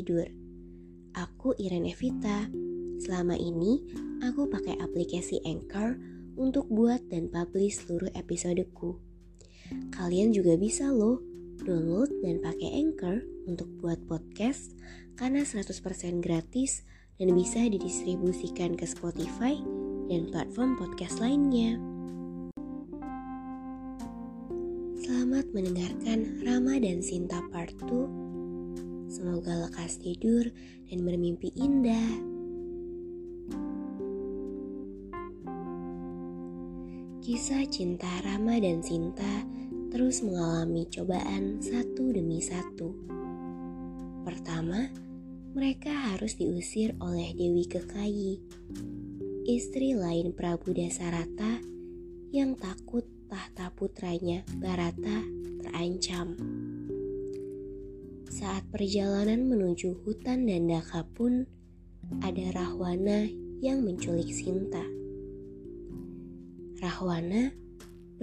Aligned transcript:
Tidur. 0.00 0.24
Aku 1.12 1.52
Irene 1.60 1.92
Evita. 1.92 2.48
Selama 3.04 3.36
ini, 3.36 3.84
aku 4.24 4.48
pakai 4.48 4.80
aplikasi 4.80 5.44
Anchor 5.44 6.00
untuk 6.40 6.72
buat 6.72 7.04
dan 7.12 7.28
publish 7.28 7.84
seluruh 7.84 8.08
episodeku. 8.16 8.96
Kalian 9.92 10.32
juga 10.32 10.56
bisa 10.56 10.88
loh 10.88 11.20
download 11.60 12.08
dan 12.24 12.40
pakai 12.40 12.80
Anchor 12.80 13.20
untuk 13.44 13.68
buat 13.84 14.00
podcast 14.08 14.72
karena 15.20 15.44
100% 15.44 15.68
gratis 16.24 16.88
dan 17.20 17.36
bisa 17.36 17.60
didistribusikan 17.68 18.80
ke 18.80 18.88
Spotify 18.88 19.60
dan 20.08 20.32
platform 20.32 20.80
podcast 20.80 21.20
lainnya. 21.20 21.76
Selamat 24.96 25.44
mendengarkan 25.52 26.40
Rama 26.40 26.80
dan 26.80 27.04
Sinta 27.04 27.44
Part 27.52 27.76
2. 27.84 28.29
Semoga 29.10 29.66
lekas 29.66 29.98
tidur 29.98 30.46
dan 30.86 31.02
bermimpi 31.02 31.50
indah. 31.58 32.14
Kisah 37.18 37.66
cinta 37.66 38.06
Rama 38.22 38.62
dan 38.62 38.86
Sinta 38.86 39.42
terus 39.90 40.22
mengalami 40.22 40.86
cobaan 40.86 41.58
satu 41.58 42.14
demi 42.14 42.38
satu. 42.38 42.94
Pertama, 44.22 44.86
mereka 45.58 45.90
harus 46.14 46.38
diusir 46.38 46.94
oleh 47.02 47.34
Dewi 47.34 47.66
Kekayi, 47.66 48.38
istri 49.42 49.98
lain 49.98 50.30
Prabu 50.30 50.70
Dasarata 50.70 51.58
yang 52.30 52.54
takut 52.54 53.02
tahta 53.26 53.74
putranya 53.74 54.46
Barata 54.62 55.26
terancam. 55.66 56.38
Saat 58.30 58.62
perjalanan 58.70 59.50
menuju 59.50 60.06
hutan 60.06 60.46
Dandaka 60.46 61.02
pun 61.18 61.50
ada 62.22 62.54
Rahwana 62.54 63.26
yang 63.58 63.82
menculik 63.82 64.30
Sinta. 64.30 64.86
Rahwana 66.78 67.50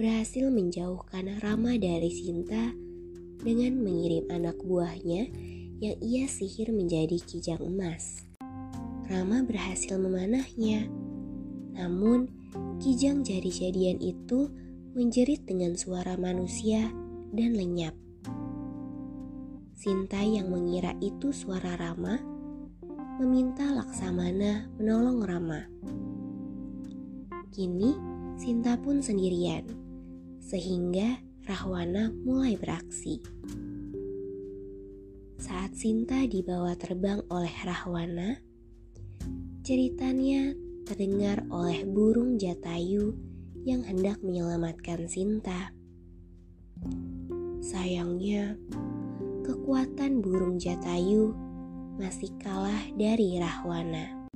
berhasil 0.00 0.48
menjauhkan 0.48 1.44
Rama 1.44 1.76
dari 1.76 2.08
Sinta 2.08 2.72
dengan 3.44 3.84
mengirim 3.84 4.24
anak 4.32 4.56
buahnya 4.64 5.28
yang 5.84 5.96
ia 6.00 6.24
sihir 6.24 6.72
menjadi 6.72 7.20
kijang 7.28 7.60
emas. 7.68 8.24
Rama 9.12 9.44
berhasil 9.44 9.92
memanahnya. 10.00 10.88
Namun, 11.76 12.32
kijang 12.80 13.20
jadi-jadian 13.28 14.00
itu 14.00 14.48
menjerit 14.96 15.44
dengan 15.44 15.76
suara 15.76 16.16
manusia 16.16 16.88
dan 17.36 17.52
lenyap. 17.52 18.07
Sinta 19.78 20.18
yang 20.18 20.50
mengira 20.50 20.90
itu 20.98 21.30
suara 21.30 21.78
Rama 21.78 22.18
meminta 23.22 23.62
Laksamana 23.62 24.66
menolong 24.74 25.22
Rama. 25.22 25.70
Kini 27.54 27.94
Sinta 28.34 28.74
pun 28.74 28.98
sendirian, 28.98 29.62
sehingga 30.42 31.22
Rahwana 31.46 32.10
mulai 32.10 32.58
beraksi. 32.58 33.22
Saat 35.38 35.78
Sinta 35.78 36.26
dibawa 36.26 36.74
terbang 36.74 37.22
oleh 37.30 37.54
Rahwana, 37.62 38.34
ceritanya 39.62 40.58
terdengar 40.90 41.46
oleh 41.54 41.86
burung 41.86 42.34
jatayu 42.34 43.14
yang 43.62 43.86
hendak 43.86 44.18
menyelamatkan 44.26 45.06
Sinta. 45.06 45.70
Sayangnya, 47.62 48.58
kekuatan 49.48 50.20
burung 50.20 50.60
jatayu 50.60 51.32
masih 51.96 52.28
kalah 52.36 52.84
dari 53.00 53.40
Rahwana. 53.40 54.28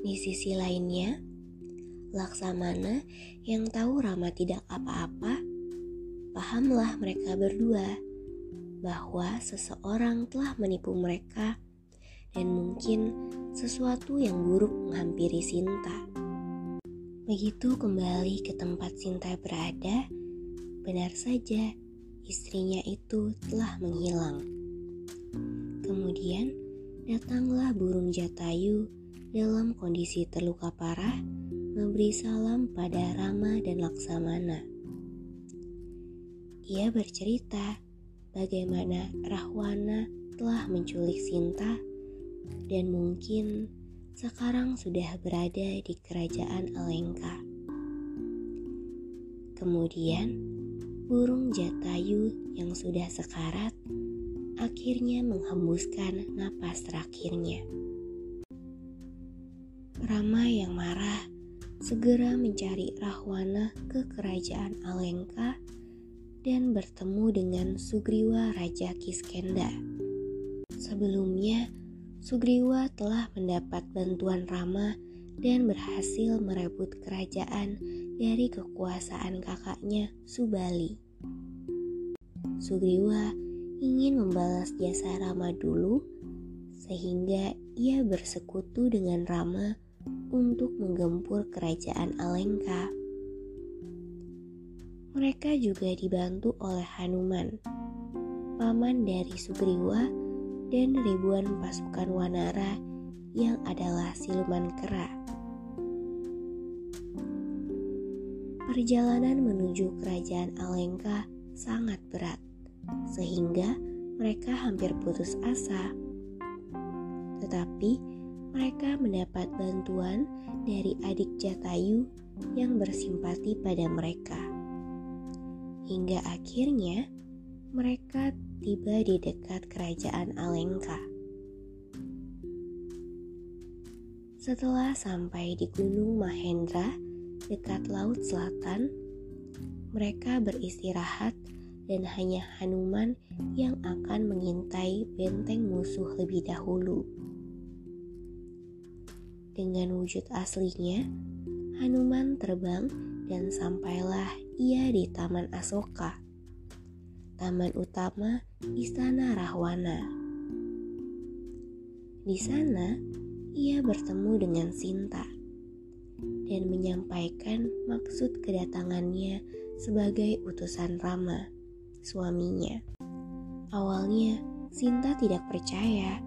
Di 0.00 0.16
sisi 0.16 0.56
lainnya, 0.56 1.20
Laksamana 2.16 3.04
yang 3.44 3.68
tahu 3.68 4.00
Rama 4.00 4.32
tidak 4.32 4.64
apa-apa, 4.72 5.36
pahamlah 6.32 6.96
mereka 6.96 7.36
berdua 7.36 7.92
bahwa 8.80 9.36
seseorang 9.44 10.24
telah 10.32 10.56
menipu 10.56 10.96
mereka 10.96 11.60
dan 12.32 12.48
mungkin 12.48 13.12
sesuatu 13.52 14.16
yang 14.16 14.48
buruk 14.48 14.72
menghampiri 14.72 15.44
Sinta. 15.44 16.08
Begitu 17.28 17.76
kembali 17.76 18.40
ke 18.40 18.56
tempat 18.56 18.96
Sinta 18.96 19.36
berada, 19.36 20.08
benar 20.88 21.12
saja 21.12 21.81
istrinya 22.26 22.82
itu 22.86 23.34
telah 23.50 23.78
menghilang. 23.82 24.42
Kemudian 25.82 26.54
datanglah 27.08 27.74
burung 27.74 28.14
jatayu 28.14 28.86
dalam 29.32 29.72
kondisi 29.74 30.28
terluka 30.28 30.70
parah 30.76 31.18
memberi 31.72 32.12
salam 32.12 32.68
pada 32.70 33.16
Rama 33.16 33.56
dan 33.64 33.80
Laksamana. 33.80 34.60
Ia 36.68 36.92
bercerita 36.92 37.80
bagaimana 38.36 39.08
Rahwana 39.24 40.04
telah 40.36 40.68
menculik 40.68 41.16
Sinta 41.16 41.80
dan 42.68 42.92
mungkin 42.92 43.72
sekarang 44.12 44.76
sudah 44.76 45.16
berada 45.24 45.80
di 45.80 45.94
kerajaan 46.04 46.76
Alengka. 46.76 47.36
Kemudian, 49.56 50.51
burung 51.12 51.52
jatayu 51.52 52.32
yang 52.56 52.72
sudah 52.72 53.04
sekarat 53.12 53.76
akhirnya 54.56 55.20
menghembuskan 55.20 56.24
napas 56.32 56.88
terakhirnya. 56.88 57.60
Rama 60.08 60.48
yang 60.48 60.72
marah 60.72 61.28
segera 61.84 62.32
mencari 62.40 62.96
Rahwana 62.96 63.76
ke 63.92 64.08
kerajaan 64.08 64.80
Alengka 64.88 65.60
dan 66.48 66.72
bertemu 66.72 67.24
dengan 67.28 67.68
Sugriwa 67.76 68.56
Raja 68.56 68.96
Kiskenda. 68.96 69.68
Sebelumnya, 70.80 71.68
Sugriwa 72.24 72.88
telah 72.96 73.28
mendapat 73.36 73.84
bantuan 73.92 74.48
Rama 74.48 74.96
dan 75.36 75.68
berhasil 75.68 76.40
merebut 76.40 77.04
kerajaan 77.04 77.76
dari 78.16 78.48
kekuasaan 78.48 79.44
kakaknya 79.44 80.08
Subali. 80.24 81.01
Sugriwa 82.62 83.34
ingin 83.82 84.22
membalas 84.22 84.70
jasa 84.78 85.18
Rama 85.18 85.50
dulu 85.50 85.98
sehingga 86.78 87.58
ia 87.74 88.06
bersekutu 88.06 88.86
dengan 88.86 89.26
Rama 89.26 89.74
untuk 90.30 90.70
menggempur 90.78 91.50
kerajaan 91.50 92.14
Alengka. 92.22 92.86
Mereka 95.18 95.58
juga 95.58 95.90
dibantu 95.98 96.54
oleh 96.62 96.86
Hanuman, 96.86 97.58
paman 98.62 99.02
dari 99.02 99.34
Sugriwa 99.34 100.06
dan 100.70 100.94
ribuan 101.02 101.58
pasukan 101.58 102.14
Wanara 102.14 102.78
yang 103.34 103.58
adalah 103.66 104.14
siluman 104.14 104.70
kera. 104.78 105.10
Perjalanan 108.70 109.42
menuju 109.42 109.98
kerajaan 109.98 110.54
Alengka 110.62 111.26
sangat 111.52 112.00
berat, 112.08 112.41
sehingga 113.10 113.76
mereka 114.16 114.54
hampir 114.54 114.94
putus 115.02 115.34
asa. 115.42 115.92
Tetapi 117.42 117.98
mereka 118.52 119.00
mendapat 119.00 119.48
bantuan 119.56 120.28
dari 120.62 120.94
adik 121.02 121.28
Jatayu 121.40 122.06
yang 122.54 122.76
bersimpati 122.78 123.58
pada 123.60 123.88
mereka. 123.88 124.38
Hingga 125.88 126.22
akhirnya 126.24 127.10
mereka 127.72 128.30
tiba 128.62 129.02
di 129.02 129.16
dekat 129.18 129.66
kerajaan 129.72 130.36
Alengka. 130.38 131.00
Setelah 134.42 134.94
sampai 134.94 135.54
di 135.54 135.70
Gunung 135.70 136.18
Mahendra 136.18 136.94
dekat 137.46 137.86
Laut 137.86 138.18
Selatan, 138.22 138.90
mereka 139.94 140.42
beristirahat 140.42 141.34
dan 141.90 142.06
hanya 142.06 142.46
Hanuman 142.58 143.18
yang 143.58 143.78
akan 143.82 144.30
mengintai 144.30 145.06
benteng 145.18 145.66
musuh 145.66 146.14
lebih 146.14 146.46
dahulu. 146.46 147.02
Dengan 149.52 149.92
wujud 149.98 150.24
aslinya, 150.32 151.04
Hanuman 151.82 152.40
terbang 152.40 152.88
dan 153.28 153.52
sampailah 153.52 154.32
ia 154.56 154.88
di 154.92 155.10
Taman 155.12 155.50
Asoka, 155.52 156.16
taman 157.36 157.74
utama 157.74 158.40
Istana 158.62 159.34
Rahwana. 159.34 160.06
Di 162.22 162.38
sana, 162.38 162.94
ia 163.52 163.82
bertemu 163.82 164.32
dengan 164.40 164.68
Sinta 164.70 165.26
dan 166.46 166.62
menyampaikan 166.70 167.66
maksud 167.90 168.40
kedatangannya 168.46 169.42
sebagai 169.76 170.38
utusan 170.46 171.02
Rama, 171.02 171.50
suaminya. 172.04 172.82
Awalnya, 173.72 174.42
Sinta 174.72 175.12
tidak 175.20 175.44
percaya 175.52 176.20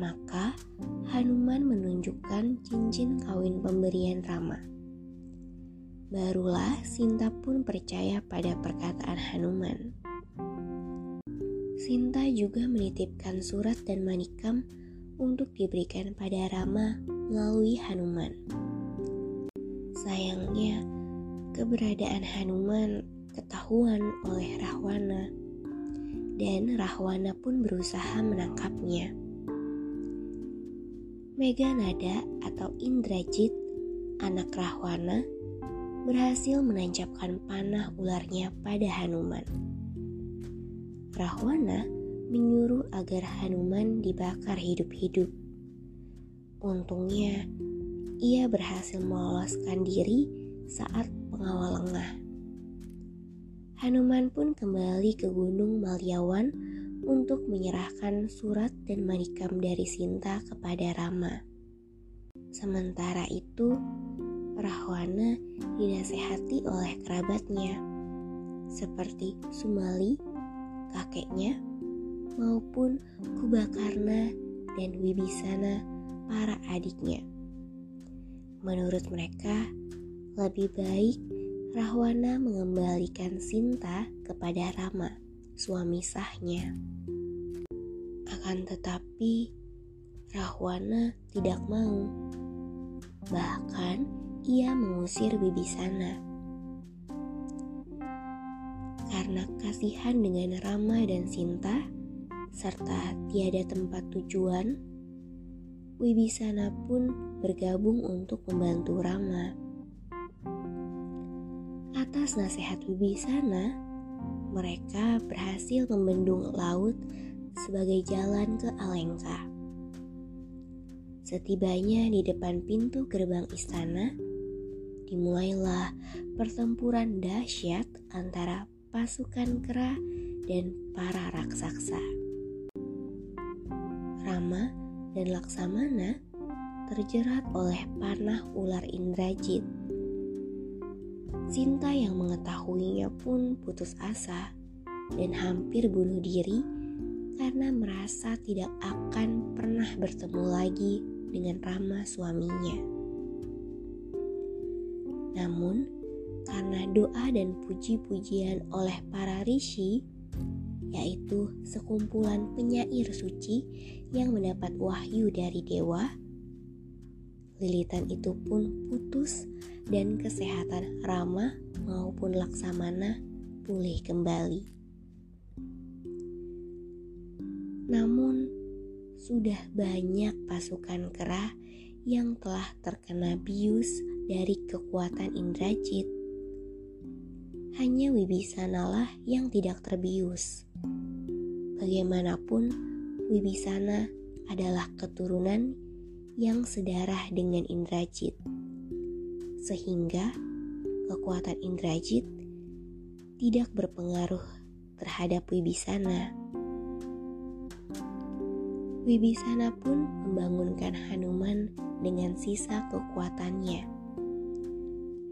maka 0.00 0.56
Hanuman 1.12 1.60
menunjukkan 1.60 2.64
cincin 2.64 3.20
kawin 3.20 3.60
pemberian 3.60 4.24
Rama. 4.24 4.56
Barulah 6.08 6.80
Sinta 6.88 7.28
pun 7.28 7.60
percaya 7.60 8.24
pada 8.24 8.56
perkataan 8.56 9.20
Hanuman. 9.20 9.92
Sinta 11.76 12.24
juga 12.32 12.64
menitipkan 12.64 13.44
surat 13.44 13.76
dan 13.84 14.00
manikam 14.08 14.64
untuk 15.20 15.52
diberikan 15.52 16.16
pada 16.16 16.48
Rama 16.48 16.96
melalui 17.28 17.76
Hanuman. 17.76 18.32
Sayangnya, 20.00 20.80
keberadaan 21.52 22.24
Hanuman 22.24 23.04
ketahuan 23.34 24.02
oleh 24.26 24.58
Rahwana 24.58 25.30
dan 26.40 26.74
Rahwana 26.80 27.36
pun 27.36 27.60
berusaha 27.60 28.24
menangkapnya. 28.24 29.12
Meganada 31.36 32.24
atau 32.44 32.72
Indrajit, 32.80 33.52
anak 34.24 34.52
Rahwana, 34.56 35.20
berhasil 36.08 36.64
menancapkan 36.64 37.40
panah 37.44 37.92
ularnya 38.00 38.52
pada 38.64 38.88
Hanuman. 38.88 39.44
Rahwana 41.12 41.84
menyuruh 42.32 42.88
agar 42.96 43.20
Hanuman 43.40 44.00
dibakar 44.00 44.56
hidup-hidup. 44.56 45.28
Untungnya, 46.60 47.44
ia 48.20 48.48
berhasil 48.48 49.00
meloloskan 49.00 49.84
diri 49.84 50.28
saat 50.68 51.08
pengawal 51.32 51.84
lengah. 51.84 52.29
Hanuman 53.80 54.28
pun 54.28 54.52
kembali 54.52 55.16
ke 55.16 55.32
Gunung 55.32 55.80
Malyawan 55.80 56.52
untuk 57.00 57.48
menyerahkan 57.48 58.28
surat 58.28 58.68
dan 58.84 59.08
manikam 59.08 59.56
dari 59.56 59.88
Sinta 59.88 60.36
kepada 60.44 60.92
Rama. 61.00 61.40
Sementara 62.52 63.24
itu, 63.32 63.80
Rahwana 64.60 65.32
dinasehati 65.80 66.60
oleh 66.68 66.92
kerabatnya, 67.08 67.80
seperti 68.68 69.40
Sumali, 69.48 70.20
kakeknya, 70.92 71.56
maupun 72.36 73.00
Kubakarna 73.40 74.28
dan 74.76 74.90
Wibisana, 75.00 75.80
para 76.28 76.60
adiknya. 76.68 77.24
Menurut 78.60 79.08
mereka, 79.08 79.72
lebih 80.36 80.68
baik 80.76 81.16
Rahwana 81.70 82.34
mengembalikan 82.42 83.38
Sinta 83.38 84.02
kepada 84.26 84.74
Rama 84.74 85.06
suami 85.54 86.02
sahnya. 86.02 86.74
Akan 88.26 88.66
tetapi, 88.66 89.54
Rahwana 90.34 91.14
tidak 91.30 91.62
mau. 91.70 92.10
Bahkan, 93.30 94.02
ia 94.50 94.74
mengusir 94.74 95.30
Bibisana. 95.38 96.18
Karena 99.06 99.46
kasihan 99.62 100.18
dengan 100.18 100.58
Rama 100.66 101.06
dan 101.06 101.30
Sinta, 101.30 101.86
serta 102.50 103.14
tiada 103.30 103.62
tempat 103.70 104.10
tujuan, 104.10 104.74
Wibisana 106.02 106.74
pun 106.90 107.14
bergabung 107.38 108.02
untuk 108.02 108.42
membantu 108.50 108.98
Rama. 108.98 109.69
Atas 112.10 112.34
nasihat 112.34 112.82
Wibisana, 112.90 113.70
mereka 114.50 115.22
berhasil 115.30 115.86
membendung 115.86 116.42
laut 116.58 116.98
sebagai 117.54 118.02
jalan 118.02 118.58
ke 118.58 118.66
Alengka. 118.82 119.46
Setibanya 121.22 122.10
di 122.10 122.26
depan 122.26 122.66
pintu 122.66 123.06
gerbang 123.06 123.46
istana, 123.54 124.10
dimulailah 125.06 125.94
pertempuran 126.34 127.22
dahsyat 127.22 127.86
antara 128.10 128.66
pasukan 128.90 129.62
kera 129.62 129.94
dan 130.50 130.74
para 130.90 131.30
raksasa. 131.30 132.02
Rama 134.26 134.66
dan 135.14 135.30
Laksamana 135.30 136.18
terjerat 136.90 137.46
oleh 137.54 137.86
panah 138.02 138.42
ular 138.58 138.82
Indrajit 138.90 139.62
Sinta 141.50 141.90
yang 141.90 142.14
mengetahuinya 142.14 143.10
pun 143.26 143.58
putus 143.58 143.98
asa 143.98 144.54
dan 145.18 145.34
hampir 145.34 145.90
bunuh 145.90 146.22
diri 146.22 146.62
karena 147.34 147.74
merasa 147.74 148.38
tidak 148.38 148.70
akan 148.78 149.58
pernah 149.58 149.90
bertemu 149.98 150.42
lagi 150.46 151.02
dengan 151.34 151.58
Rama 151.58 152.06
suaminya. 152.06 152.78
Namun, 155.34 155.90
karena 156.46 156.86
doa 156.94 157.26
dan 157.34 157.58
puji-pujian 157.66 158.70
oleh 158.70 159.02
para 159.10 159.42
rishi, 159.42 160.06
yaitu 160.94 161.50
sekumpulan 161.66 162.46
penyair 162.54 163.10
suci 163.10 163.66
yang 164.14 164.30
mendapat 164.38 164.70
wahyu 164.78 165.26
dari 165.34 165.66
dewa, 165.66 166.14
lilitan 167.60 168.08
itu 168.08 168.32
pun 168.48 168.88
putus 168.88 169.44
dan 169.92 170.16
kesehatan 170.16 171.04
Rama 171.04 171.52
maupun 171.84 172.32
Laksamana 172.32 173.20
pulih 173.68 174.00
kembali. 174.00 174.64
Namun, 177.92 178.48
sudah 179.20 179.60
banyak 179.76 180.32
pasukan 180.48 181.12
kera 181.12 181.52
yang 182.08 182.38
telah 182.40 182.64
terkena 182.80 183.36
bius 183.36 184.00
dari 184.24 184.56
kekuatan 184.64 185.36
Indrajit. 185.36 186.08
Hanya 187.76 188.08
Wibisanalah 188.08 189.10
yang 189.28 189.52
tidak 189.52 189.84
terbius. 189.84 190.64
Bagaimanapun, 191.76 192.72
Wibisana 193.28 194.08
adalah 194.48 194.88
keturunan 194.96 195.89
yang 196.40 196.64
sedarah 196.64 197.28
dengan 197.28 197.68
Indrajit. 197.68 198.32
Sehingga 199.60 200.32
kekuatan 201.12 201.60
Indrajit 201.60 202.24
tidak 203.36 203.68
berpengaruh 203.76 204.40
terhadap 204.96 205.44
Wibisana. 205.52 206.32
Wibisana 209.04 209.68
pun 209.84 210.08
membangunkan 210.24 210.96
Hanuman 211.12 211.76
dengan 212.00 212.32
sisa 212.40 212.88
kekuatannya 212.88 213.84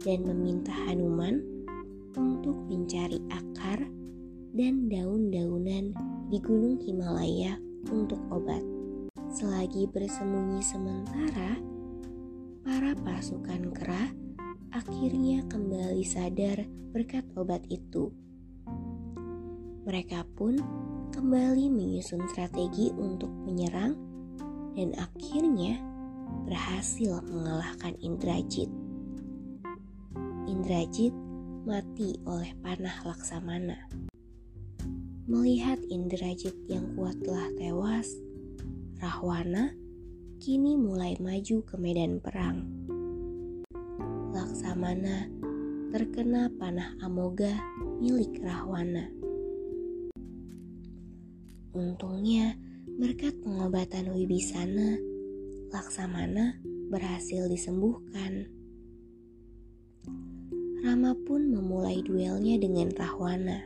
dan 0.05 0.19
meminta 0.29 0.77
Hanuman 0.85 1.41
untuk 2.21 2.57
mencari 2.69 3.17
akar 3.33 3.81
dan 4.53 4.93
daun-daunan 4.93 5.97
di 6.29 6.37
Gunung 6.37 6.77
Himalaya 6.85 7.57
untuk 7.89 8.21
obat. 8.29 8.78
Selagi 9.39 9.87
bersembunyi 9.87 10.59
sementara, 10.67 11.63
para 12.67 12.91
pasukan 13.07 13.71
kera 13.71 14.11
akhirnya 14.75 15.47
kembali 15.47 16.03
sadar 16.03 16.67
berkat 16.91 17.23
obat 17.39 17.63
itu. 17.71 18.11
Mereka 19.87 20.27
pun 20.35 20.59
kembali 21.15 21.71
menyusun 21.71 22.27
strategi 22.35 22.91
untuk 22.99 23.31
menyerang 23.47 23.95
dan 24.75 24.99
akhirnya 24.99 25.79
berhasil 26.43 27.23
mengalahkan 27.31 27.95
Indrajit. 28.03 28.67
Indrajit 30.51 31.15
mati 31.63 32.19
oleh 32.27 32.59
panah 32.59 33.07
Laksamana. 33.07 33.87
Melihat 35.31 35.79
Indrajit 35.87 36.59
yang 36.67 36.91
kuat 36.99 37.15
telah 37.23 37.47
tewas, 37.55 38.19
Rahwana 38.99 39.71
kini 40.43 40.75
mulai 40.75 41.15
maju 41.23 41.63
ke 41.63 41.79
medan 41.79 42.19
perang. 42.19 42.67
Laksamana 44.35 45.31
terkena 45.95 46.51
panah 46.59 46.99
amoga 47.07 47.55
milik 48.03 48.43
Rahwana. 48.43 49.07
Untungnya, 51.79 52.59
berkat 52.99 53.39
pengobatan 53.39 54.11
Wibisana, 54.11 54.99
Laksamana 55.71 56.59
berhasil 56.91 57.47
disembuhkan. 57.47 58.51
Rama 60.83 61.15
pun 61.23 61.55
memulai 61.55 62.03
duelnya 62.03 62.59
dengan 62.59 62.91
Rahwana. 62.91 63.63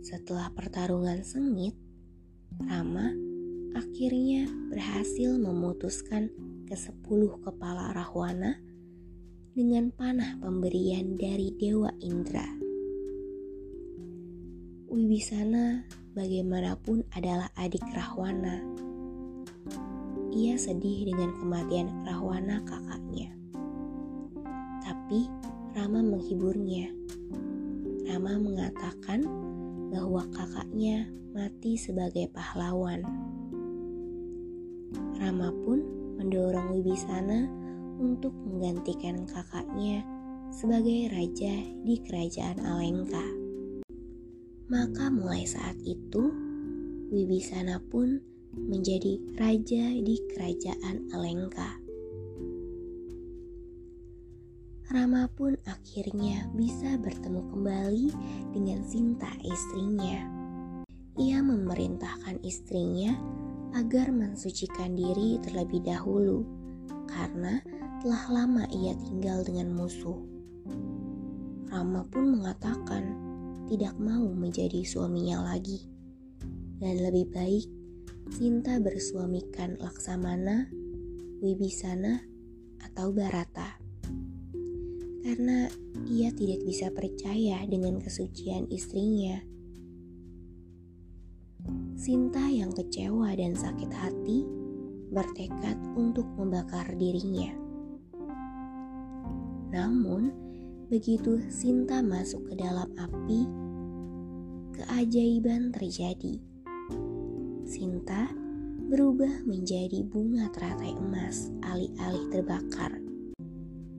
Setelah 0.00 0.48
pertarungan 0.56 1.20
sengit, 1.20 1.76
Rama 2.56 3.21
akhirnya 3.72 4.48
berhasil 4.68 5.36
memutuskan 5.36 6.32
ke 6.68 6.76
sepuluh 6.76 7.36
kepala 7.40 7.92
Rahwana 7.92 8.60
dengan 9.52 9.92
panah 9.92 10.40
pemberian 10.40 11.20
dari 11.20 11.52
Dewa 11.56 11.92
Indra. 12.00 12.48
Wibisana 14.92 15.84
bagaimanapun 16.12 17.04
adalah 17.12 17.48
adik 17.56 17.84
Rahwana. 17.92 18.60
Ia 20.32 20.56
sedih 20.56 21.12
dengan 21.12 21.36
kematian 21.36 21.92
Rahwana 22.08 22.64
kakaknya. 22.64 23.32
Tapi 24.80 25.28
Rama 25.72 26.04
menghiburnya. 26.04 26.92
Rama 28.08 28.36
mengatakan 28.36 29.24
bahwa 29.88 30.24
kakaknya 30.28 31.08
mati 31.32 31.80
sebagai 31.80 32.28
pahlawan. 32.28 33.04
Rama 35.22 35.54
pun 35.62 35.78
mendorong 36.18 36.74
Wibisana 36.74 37.46
untuk 38.02 38.34
menggantikan 38.42 39.22
kakaknya 39.22 40.02
sebagai 40.50 41.14
raja 41.14 41.62
di 41.86 41.94
kerajaan 42.02 42.58
Alengka. 42.58 43.22
Maka 44.66 45.14
mulai 45.14 45.46
saat 45.46 45.78
itu, 45.86 46.26
Wibisana 47.14 47.78
pun 47.86 48.18
menjadi 48.50 49.22
raja 49.38 49.94
di 49.94 50.18
kerajaan 50.34 51.06
Alengka. 51.14 51.70
Rama 54.90 55.30
pun 55.38 55.54
akhirnya 55.70 56.50
bisa 56.58 56.98
bertemu 56.98 57.46
kembali 57.46 58.08
dengan 58.50 58.82
Sinta 58.90 59.30
istrinya. 59.46 60.26
Ia 61.14 61.38
memerintahkan 61.46 62.42
istrinya 62.42 63.14
agar 63.72 64.12
mensucikan 64.12 64.96
diri 64.96 65.40
terlebih 65.40 65.80
dahulu 65.84 66.44
karena 67.08 67.60
telah 68.00 68.24
lama 68.32 68.64
ia 68.72 68.96
tinggal 68.96 69.44
dengan 69.44 69.72
musuh. 69.72 70.16
Rama 71.72 72.04
pun 72.08 72.36
mengatakan 72.36 73.16
tidak 73.68 73.96
mau 73.96 74.28
menjadi 74.28 74.84
suaminya 74.84 75.40
lagi. 75.48 75.88
Dan 76.82 76.98
lebih 76.98 77.30
baik 77.30 77.64
Sinta 78.32 78.80
bersuamikan 78.80 79.76
Laksamana, 79.76 80.70
Wibisana, 81.44 82.22
atau 82.80 83.12
Barata. 83.12 83.76
Karena 85.20 85.68
ia 86.08 86.32
tidak 86.32 86.64
bisa 86.64 86.88
percaya 86.94 87.60
dengan 87.68 88.00
kesucian 88.00 88.70
istrinya. 88.72 89.36
Sinta 91.92 92.50
yang 92.50 92.74
kecewa 92.74 93.30
dan 93.38 93.54
sakit 93.54 93.90
hati 93.92 94.42
bertekad 95.12 95.76
untuk 95.94 96.24
membakar 96.34 96.88
dirinya. 96.96 97.52
Namun, 99.70 100.32
begitu 100.88 101.44
Sinta 101.52 102.00
masuk 102.00 102.48
ke 102.48 102.54
dalam 102.56 102.88
api, 102.96 103.40
keajaiban 104.72 105.70
terjadi. 105.70 106.40
Sinta 107.68 108.32
berubah 108.88 109.44
menjadi 109.44 110.04
bunga 110.04 110.48
teratai 110.52 110.96
emas 110.96 111.52
alih-alih 111.64 112.24
terbakar. 112.32 112.92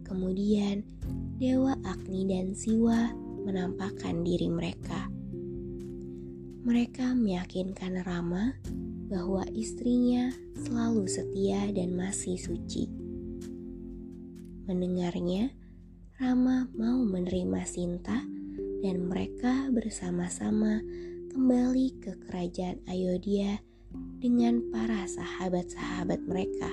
Kemudian 0.06 0.82
Dewa 1.38 1.74
Agni 1.86 2.26
dan 2.30 2.54
Siwa 2.54 3.14
menampakkan 3.46 4.22
diri 4.22 4.50
mereka. 4.50 5.13
Mereka 6.64 7.12
meyakinkan 7.12 8.08
Rama 8.08 8.56
bahwa 9.12 9.44
istrinya 9.52 10.32
selalu 10.56 11.12
setia 11.12 11.68
dan 11.76 11.92
masih 11.92 12.40
suci. 12.40 12.88
Mendengarnya, 14.64 15.52
Rama 16.24 16.72
mau 16.72 17.04
menerima 17.04 17.68
Sinta 17.68 18.24
dan 18.80 19.12
mereka 19.12 19.68
bersama-sama 19.76 20.80
kembali 21.36 22.00
ke 22.00 22.16
kerajaan 22.32 22.80
Ayodhya 22.88 23.60
dengan 24.24 24.64
para 24.72 25.04
sahabat-sahabat 25.04 26.24
mereka. 26.24 26.72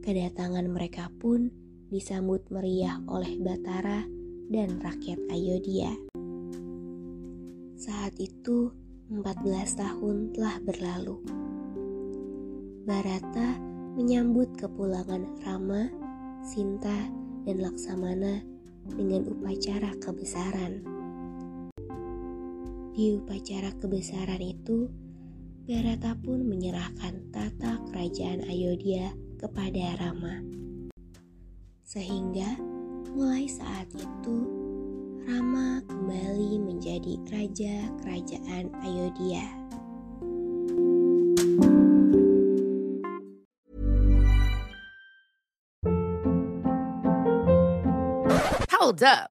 Kedatangan 0.00 0.64
mereka 0.64 1.12
pun 1.20 1.52
disambut 1.92 2.40
meriah 2.48 3.04
oleh 3.04 3.36
Batara 3.36 4.08
dan 4.48 4.80
rakyat 4.80 5.20
Ayodhya. 5.28 5.92
Saat 7.82 8.14
itu 8.22 8.70
14 9.10 9.42
tahun 9.74 10.30
telah 10.38 10.62
berlalu. 10.62 11.18
Barata 12.86 13.58
menyambut 13.98 14.54
kepulangan 14.54 15.26
Rama, 15.42 15.90
Sinta, 16.46 17.10
dan 17.42 17.58
Laksamana 17.58 18.38
dengan 18.86 19.26
upacara 19.34 19.98
kebesaran. 19.98 20.86
Di 22.94 23.18
upacara 23.18 23.74
kebesaran 23.74 24.38
itu, 24.46 24.86
Barata 25.66 26.14
pun 26.22 26.38
menyerahkan 26.46 27.34
tata 27.34 27.82
kerajaan 27.90 28.46
Ayodhya 28.46 29.10
kepada 29.42 29.98
Rama. 29.98 30.38
Sehingga 31.82 32.62
mulai 33.10 33.50
saat 33.50 33.90
itu 33.90 34.61
Rama 35.22 35.78
kembali 35.86 36.58
menjadi 36.66 37.14
raja 37.30 37.86
kerajaan 38.02 38.74
Ayodhya. 38.82 39.46
Hold 48.74 49.06
up. 49.06 49.30